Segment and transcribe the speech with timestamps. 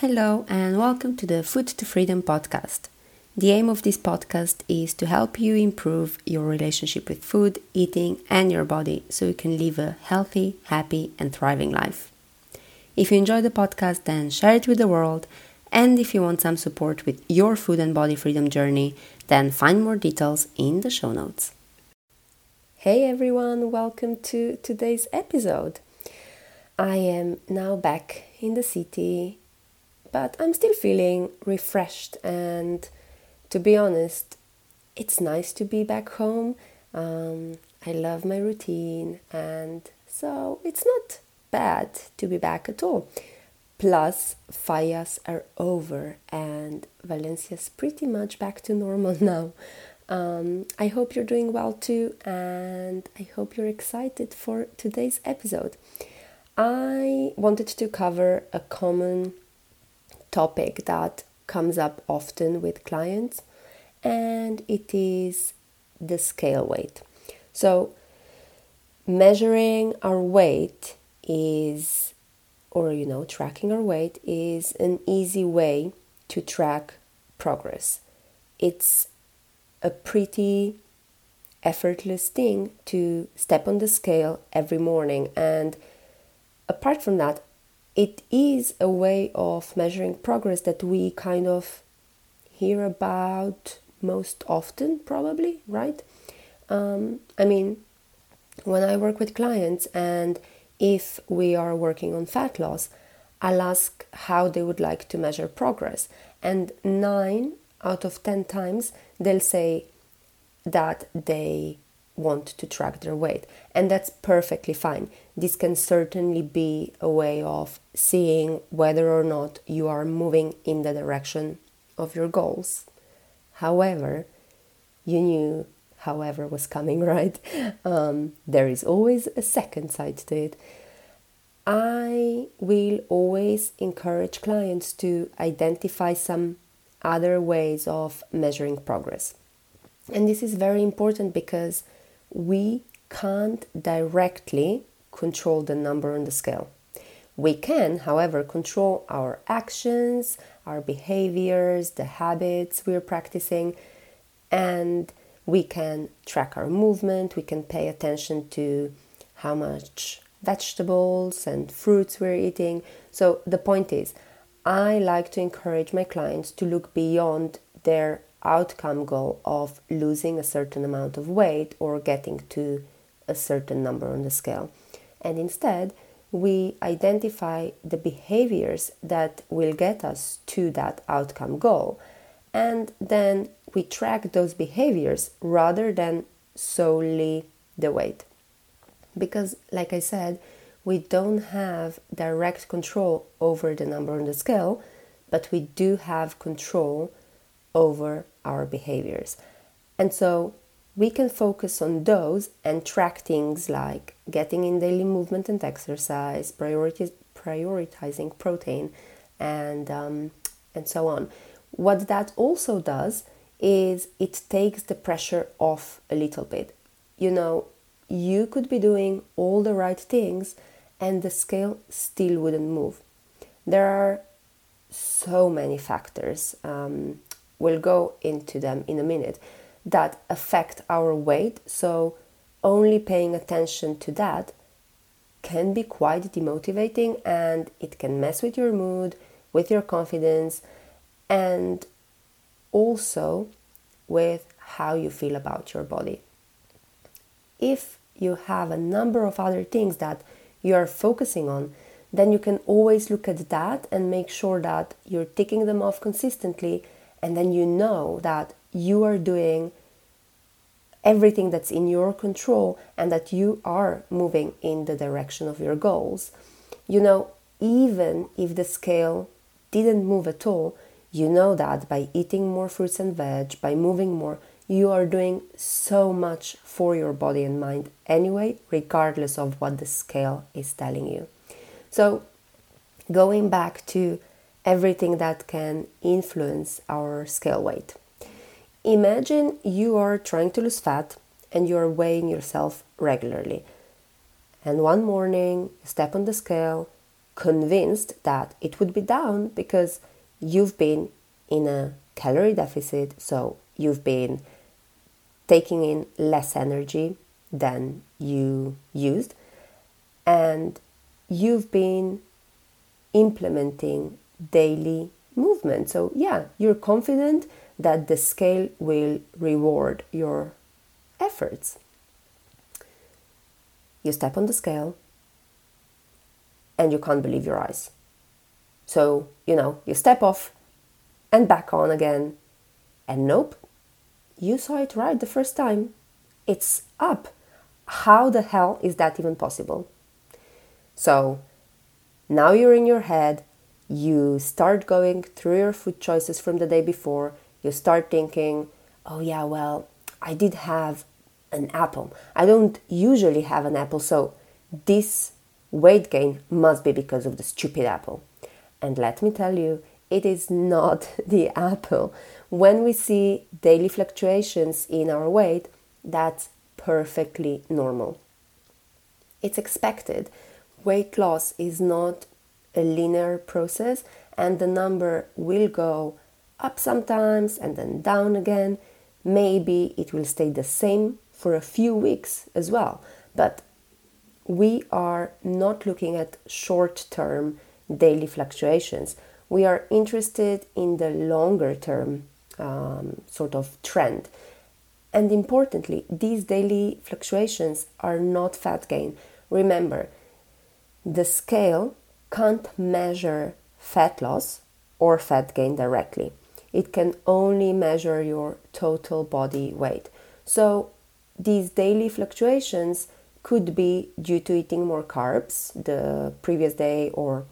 [0.00, 2.82] Hello, and welcome to the Food to Freedom podcast.
[3.36, 8.20] The aim of this podcast is to help you improve your relationship with food, eating,
[8.30, 12.12] and your body so you can live a healthy, happy, and thriving life.
[12.94, 15.26] If you enjoy the podcast, then share it with the world.
[15.72, 18.94] And if you want some support with your food and body freedom journey,
[19.26, 21.54] then find more details in the show notes.
[22.76, 25.80] Hey everyone, welcome to today's episode.
[26.78, 29.40] I am now back in the city
[30.12, 32.16] but I'm still feeling refreshed.
[32.22, 32.88] And
[33.50, 34.36] to be honest,
[34.96, 36.56] it's nice to be back home.
[36.92, 43.08] Um, I love my routine, and so it's not bad to be back at all.
[43.78, 49.52] Plus, fallas are over, and Valencia's pretty much back to normal now.
[50.08, 55.76] Um, I hope you're doing well too, and I hope you're excited for today's episode.
[56.56, 59.34] I wanted to cover a common
[60.30, 63.42] topic that comes up often with clients,
[64.02, 65.54] and it is
[66.00, 67.02] the scale weight.
[67.52, 67.94] So,
[69.06, 72.14] measuring our weight is,
[72.70, 75.92] or you know, tracking our weight is an easy way
[76.28, 76.94] to track
[77.38, 78.00] progress.
[78.58, 79.08] It's
[79.82, 80.76] a pretty
[81.62, 85.76] effortless thing to step on the scale every morning, and
[86.68, 87.42] apart from that,
[87.98, 91.82] it is a way of measuring progress that we kind of
[92.48, 96.00] hear about most often, probably, right?
[96.68, 97.78] Um, I mean,
[98.62, 100.38] when I work with clients and
[100.78, 102.88] if we are working on fat loss,
[103.42, 106.08] I'll ask how they would like to measure progress.
[106.40, 109.86] And nine out of 10 times, they'll say
[110.64, 111.78] that they
[112.18, 113.46] want to track their weight.
[113.74, 115.10] And that's perfectly fine.
[115.36, 120.82] This can certainly be a way of seeing whether or not you are moving in
[120.82, 121.58] the direction
[121.96, 122.84] of your goals.
[123.54, 124.26] However,
[125.04, 125.66] you knew
[125.98, 127.38] however was coming, right?
[127.84, 130.56] Um, there is always a second side to it.
[131.66, 136.56] I will always encourage clients to identify some
[137.02, 139.34] other ways of measuring progress.
[140.12, 141.82] And this is very important because
[142.30, 146.70] we can't directly control the number on the scale.
[147.36, 153.76] We can, however, control our actions, our behaviors, the habits we're practicing,
[154.50, 155.12] and
[155.46, 157.36] we can track our movement.
[157.36, 158.92] We can pay attention to
[159.36, 162.82] how much vegetables and fruits we're eating.
[163.10, 164.14] So, the point is,
[164.64, 170.44] I like to encourage my clients to look beyond their outcome goal of losing a
[170.44, 172.84] certain amount of weight or getting to
[173.26, 174.70] a certain number on the scale.
[175.20, 175.92] And instead,
[176.30, 181.98] we identify the behaviors that will get us to that outcome goal.
[182.52, 186.24] And then we track those behaviors rather than
[186.54, 188.24] solely the weight.
[189.16, 190.38] Because, like I said,
[190.84, 194.82] we don't have direct control over the number on the scale,
[195.30, 197.12] but we do have control
[197.78, 199.36] over our behaviors.
[199.98, 200.54] And so
[200.96, 206.52] we can focus on those and track things like getting in daily movement and exercise,
[206.52, 208.92] prioritizing protein,
[209.38, 210.32] and, um,
[210.74, 211.30] and so on.
[211.70, 213.24] What that also does
[213.60, 216.74] is it takes the pressure off a little bit.
[217.16, 217.66] You know,
[218.08, 220.56] you could be doing all the right things
[221.00, 223.00] and the scale still wouldn't move.
[223.64, 224.20] There are
[224.90, 227.20] so many factors um,
[227.58, 229.38] we'll go into them in a minute,
[229.84, 231.60] that affect our weight.
[231.66, 232.16] So,
[232.62, 234.52] only paying attention to that
[235.42, 239.14] can be quite demotivating and it can mess with your mood,
[239.52, 240.62] with your confidence,
[241.28, 241.86] and
[242.72, 243.48] also
[244.08, 246.20] with how you feel about your body.
[247.58, 250.22] If you have a number of other things that
[250.62, 251.72] you are focusing on,
[252.12, 256.00] then you can always look at that and make sure that you're ticking them off
[256.00, 256.82] consistently
[257.22, 259.72] and then you know that you are doing
[261.04, 265.76] everything that's in your control and that you are moving in the direction of your
[265.76, 266.32] goals.
[266.86, 267.30] You know,
[267.60, 269.28] even if the scale
[269.70, 270.76] didn't move at all,
[271.10, 275.40] you know that by eating more fruits and veg, by moving more, you are doing
[275.56, 281.06] so much for your body and mind anyway, regardless of what the scale is telling
[281.06, 281.26] you.
[281.90, 282.22] So,
[283.10, 284.20] going back to
[284.68, 287.94] everything that can influence our scale weight.
[288.84, 291.16] Imagine you are trying to lose fat
[291.50, 293.64] and you are weighing yourself regularly.
[294.66, 296.90] And one morning, step on the scale,
[297.34, 300.00] convinced that it would be down because
[300.38, 301.08] you've been
[301.48, 304.42] in a calorie deficit, so you've been
[305.46, 307.16] taking in less energy
[307.50, 309.34] than you used,
[310.26, 310.78] and
[311.30, 312.20] you've been
[313.14, 314.18] implementing
[314.50, 315.90] daily movement.
[315.90, 317.46] So, yeah, you're confident
[317.78, 320.52] that the scale will reward your
[321.20, 321.78] efforts.
[324.02, 324.96] You step on the scale
[326.78, 327.90] and you can't believe your eyes.
[328.86, 330.52] So, you know, you step off
[331.30, 332.36] and back on again,
[333.06, 333.54] and nope,
[334.38, 335.92] you saw it right the first time.
[336.46, 337.28] It's up.
[337.86, 339.88] How the hell is that even possible?
[340.94, 341.40] So,
[342.28, 343.44] now you're in your head,
[343.88, 348.68] you start going through your food choices from the day before, you start thinking,
[349.06, 349.88] oh yeah, well,
[350.20, 351.04] I did have
[351.50, 352.12] an apple.
[352.36, 354.34] I don't usually have an apple, so
[354.84, 355.32] this
[355.70, 358.22] weight gain must be because of the stupid apple.
[358.80, 362.12] And let me tell you, it is not the apple.
[362.50, 365.68] When we see daily fluctuations in our weight,
[366.04, 368.20] that's perfectly normal.
[369.42, 370.30] It's expected.
[370.84, 372.26] Weight loss is not
[372.78, 374.04] a linear process,
[374.36, 376.18] and the number will go
[376.60, 378.78] up sometimes and then down again.
[379.24, 383.02] Maybe it will stay the same for a few weeks as well.
[383.34, 383.62] But
[384.46, 387.60] we are not looking at short term
[387.94, 389.16] daily fluctuations.
[389.48, 392.24] We are interested in the longer term
[392.58, 394.28] um, sort of trend.
[395.12, 399.16] And importantly, these daily fluctuations are not fat gain.
[399.50, 400.08] Remember,
[401.04, 401.94] the scale
[402.30, 404.60] can't measure fat loss
[404.98, 406.32] or fat gain directly.
[406.72, 410.10] It can only measure your total body weight.
[410.44, 410.90] So
[411.38, 413.08] these daily fluctuations
[413.42, 417.44] could be due to eating more carbs the previous day or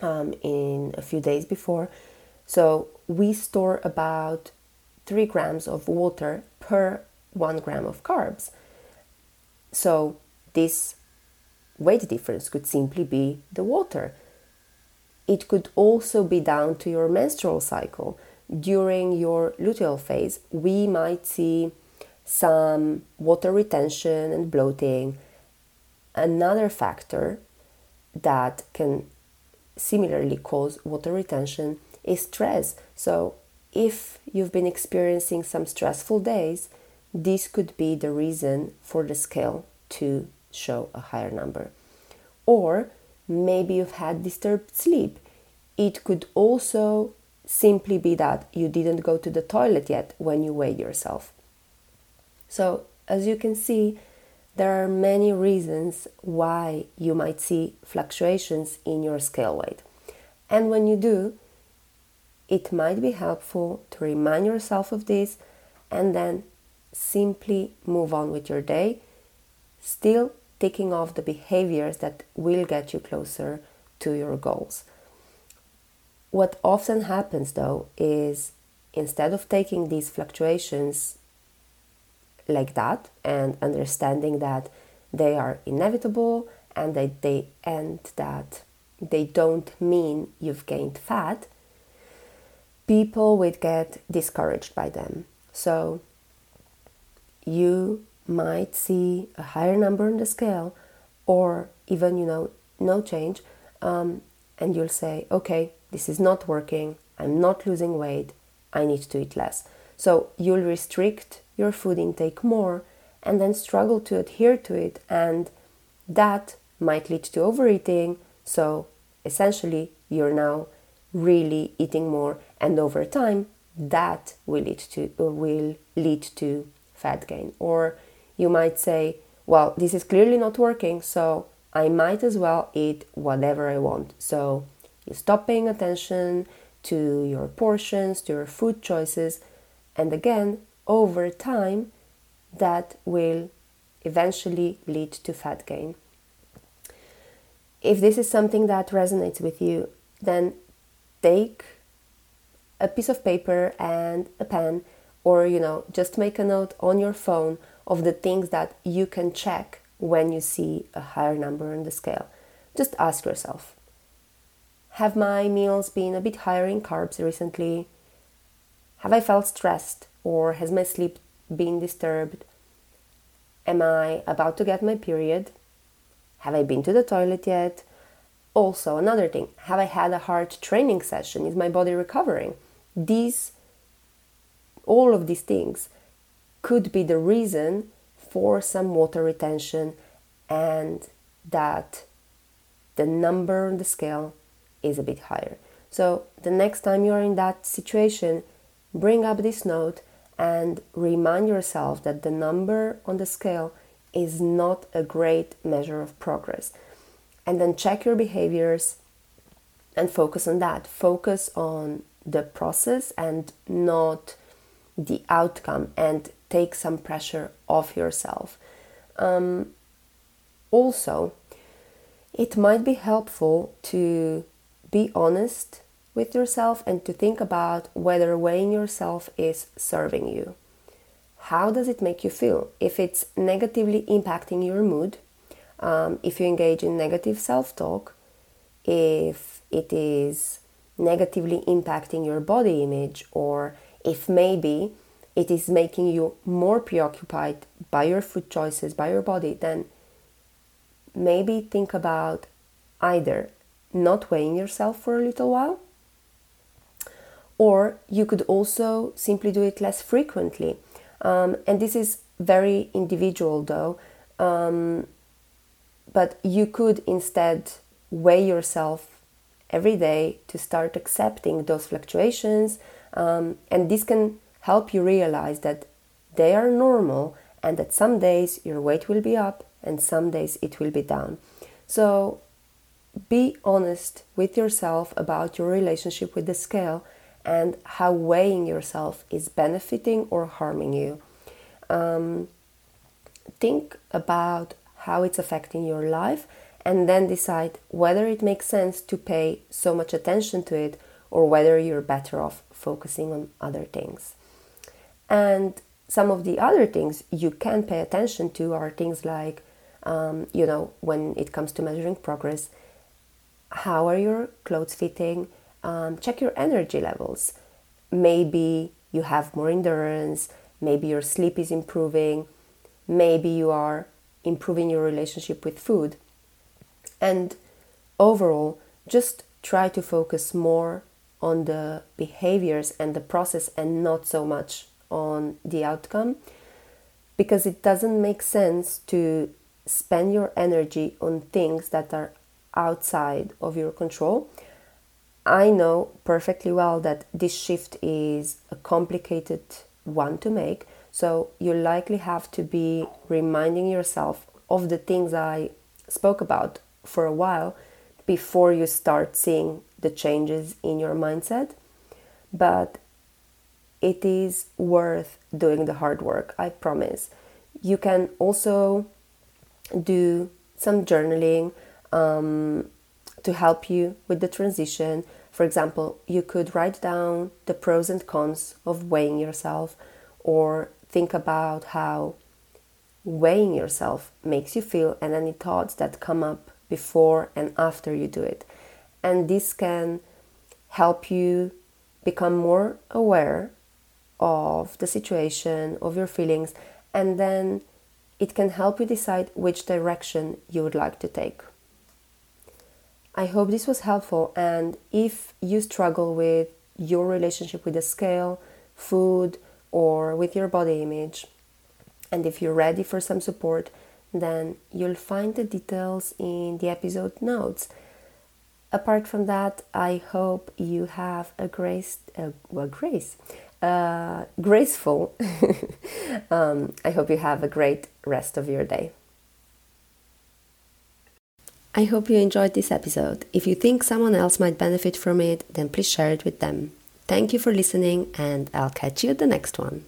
[0.00, 1.88] um, in a few days before.
[2.46, 4.50] So we store about
[5.06, 7.00] three grams of water per
[7.32, 8.50] one gram of carbs.
[9.72, 10.16] So
[10.52, 10.96] this
[11.78, 14.14] weight difference could simply be the water.
[15.26, 18.18] It could also be down to your menstrual cycle.
[18.48, 21.72] During your luteal phase, we might see
[22.24, 25.18] some water retention and bloating.
[26.14, 27.40] Another factor
[28.14, 29.06] that can
[29.76, 32.76] similarly cause water retention is stress.
[32.94, 33.34] So,
[33.72, 36.68] if you've been experiencing some stressful days,
[37.12, 41.70] this could be the reason for the scale to show a higher number.
[42.46, 42.90] Or
[43.28, 45.18] maybe you've had disturbed sleep.
[45.76, 47.14] It could also
[47.44, 51.32] simply be that you didn't go to the toilet yet when you weighed yourself.
[52.48, 53.98] So, as you can see,
[54.56, 59.82] there are many reasons why you might see fluctuations in your scale weight.
[60.48, 61.34] And when you do,
[62.48, 65.36] it might be helpful to remind yourself of this
[65.90, 66.44] and then
[66.92, 69.00] simply move on with your day,
[69.80, 73.60] still ticking off the behaviors that will get you closer
[74.00, 74.84] to your goals.
[76.30, 78.52] What often happens though is
[78.92, 81.18] instead of taking these fluctuations
[82.48, 84.70] like that and understanding that
[85.12, 88.62] they are inevitable and that they and that
[89.00, 91.46] they don't mean you've gained fat
[92.86, 96.00] people would get discouraged by them so
[97.44, 100.74] you might see a higher number on the scale
[101.26, 103.42] or even you know no change
[103.82, 104.22] um,
[104.58, 108.32] and you'll say okay this is not working i'm not losing weight
[108.72, 112.84] i need to eat less so you'll restrict your food intake more
[113.26, 115.50] and then struggle to adhere to it, and
[116.08, 118.18] that might lead to overeating.
[118.44, 118.86] So
[119.24, 120.68] essentially, you're now
[121.12, 127.52] really eating more, and over time, that will lead to will lead to fat gain.
[127.58, 127.98] Or
[128.36, 129.16] you might say,
[129.46, 134.14] well, this is clearly not working, so I might as well eat whatever I want.
[134.18, 134.64] So
[135.06, 136.46] you stop paying attention
[136.84, 139.40] to your portions, to your food choices,
[139.96, 141.92] and again, over time,
[142.52, 143.50] that will
[144.02, 145.94] eventually lead to fat gain.
[147.82, 149.88] If this is something that resonates with you,
[150.20, 150.54] then
[151.22, 151.64] take
[152.80, 154.84] a piece of paper and a pen,
[155.24, 159.06] or you know, just make a note on your phone of the things that you
[159.06, 162.26] can check when you see a higher number on the scale.
[162.76, 163.74] Just ask yourself
[164.90, 167.86] Have my meals been a bit higher in carbs recently?
[168.98, 170.08] Have I felt stressed?
[170.24, 171.18] Or has my sleep
[171.54, 172.44] been disturbed?
[173.66, 175.52] Am I about to get my period?
[176.38, 177.84] Have I been to the toilet yet?
[178.54, 181.46] Also, another thing have I had a hard training session?
[181.46, 182.54] Is my body recovering?
[182.96, 183.52] These,
[184.86, 185.88] all of these things
[186.66, 189.94] could be the reason for some water retention
[190.48, 191.06] and
[191.48, 192.02] that
[192.96, 194.34] the number on the scale
[194.82, 195.58] is a bit higher.
[195.90, 198.42] So, the next time you're in that situation,
[198.92, 200.02] bring up this note
[200.36, 203.72] and remind yourself that the number on the scale
[204.12, 206.72] is not a great measure of progress
[207.46, 208.96] and then check your behaviors
[209.96, 210.84] and focus on that.
[210.88, 212.02] Focus on
[212.34, 214.34] the process and not
[214.98, 218.58] the outcome and take some pressure off yourself.
[219.18, 219.70] Um,
[220.70, 221.32] also,
[222.32, 224.44] it might be helpful to
[224.90, 225.82] be honest
[226.14, 230.54] with yourself and to think about whether weighing yourself is serving you.
[231.50, 232.70] How does it make you feel?
[232.80, 235.18] If it's negatively impacting your mood,
[235.78, 238.14] um, if you engage in negative self talk,
[238.84, 240.60] if it is
[240.98, 244.92] negatively impacting your body image, or if maybe
[245.36, 249.84] it is making you more preoccupied by your food choices, by your body, then
[251.14, 252.46] maybe think about
[253.00, 253.50] either
[253.92, 255.78] not weighing yourself for a little while,
[257.58, 260.76] or you could also simply do it less frequently.
[261.20, 263.98] Um, and this is very individual though.
[264.38, 265.06] Um,
[266.12, 267.72] but you could instead
[268.10, 269.20] weigh yourself
[269.70, 272.78] every day to start accepting those fluctuations.
[273.14, 275.86] Um, and this can help you realize that
[276.34, 280.58] they are normal and that some days your weight will be up and some days
[280.60, 281.38] it will be down.
[281.86, 282.40] So
[283.28, 287.04] be honest with yourself about your relationship with the scale
[287.44, 291.22] and how weighing yourself is benefiting or harming you.
[291.88, 292.48] Um,
[293.60, 294.74] think about
[295.06, 296.48] how it's affecting your life,
[296.84, 301.48] and then decide whether it makes sense to pay so much attention to it or
[301.48, 304.35] whether you're better off focusing on other things.
[305.28, 309.62] And some of the other things you can pay attention to are things like,
[310.04, 312.70] um, you know, when it comes to measuring progress,
[313.70, 315.48] how are your clothes fitting?
[315.82, 317.54] Um, check your energy levels.
[318.10, 320.48] Maybe you have more endurance,
[320.80, 322.46] maybe your sleep is improving,
[323.08, 324.06] maybe you are
[324.44, 326.16] improving your relationship with food.
[327.20, 327.56] And
[328.20, 328.78] overall,
[329.08, 331.02] just try to focus more
[331.42, 336.36] on the behaviors and the process and not so much on the outcome
[337.36, 339.50] because it doesn't make sense to
[339.84, 342.32] spend your energy on things that are
[342.74, 344.48] outside of your control.
[345.44, 349.62] I know perfectly well that this shift is a complicated
[350.04, 355.70] one to make, so you likely have to be reminding yourself of the things I
[356.08, 357.76] spoke about for a while
[358.26, 361.70] before you start seeing the changes in your mindset.
[362.52, 362.98] But
[364.06, 367.28] it is worth doing the hard work, I promise.
[367.82, 369.06] You can also
[370.00, 371.72] do some journaling
[372.12, 372.88] um,
[373.42, 375.24] to help you with the transition.
[375.50, 379.96] For example, you could write down the pros and cons of weighing yourself
[380.38, 382.36] or think about how
[383.24, 388.28] weighing yourself makes you feel and any thoughts that come up before and after you
[388.28, 388.64] do it.
[389.20, 390.20] And this can
[390.90, 391.72] help you
[392.22, 393.72] become more aware
[394.40, 396.74] of the situation, of your feelings,
[397.14, 397.80] and then
[398.38, 401.62] it can help you decide which direction you would like to take.
[403.34, 408.60] I hope this was helpful, and if you struggle with your relationship with the scale,
[408.94, 409.58] food,
[409.90, 411.46] or with your body image.
[412.32, 413.90] And if you're ready for some support,
[414.32, 417.88] then you'll find the details in the episode notes.
[418.92, 423.36] Apart from that, I hope you have a grace, uh, well, grace,
[423.82, 425.34] uh, graceful.
[426.50, 429.12] um, I hope you have a great rest of your day.
[431.94, 433.46] I hope you enjoyed this episode.
[433.54, 436.92] If you think someone else might benefit from it, then please share it with them.
[437.26, 440.04] Thank you for listening, and I'll catch you at the next one.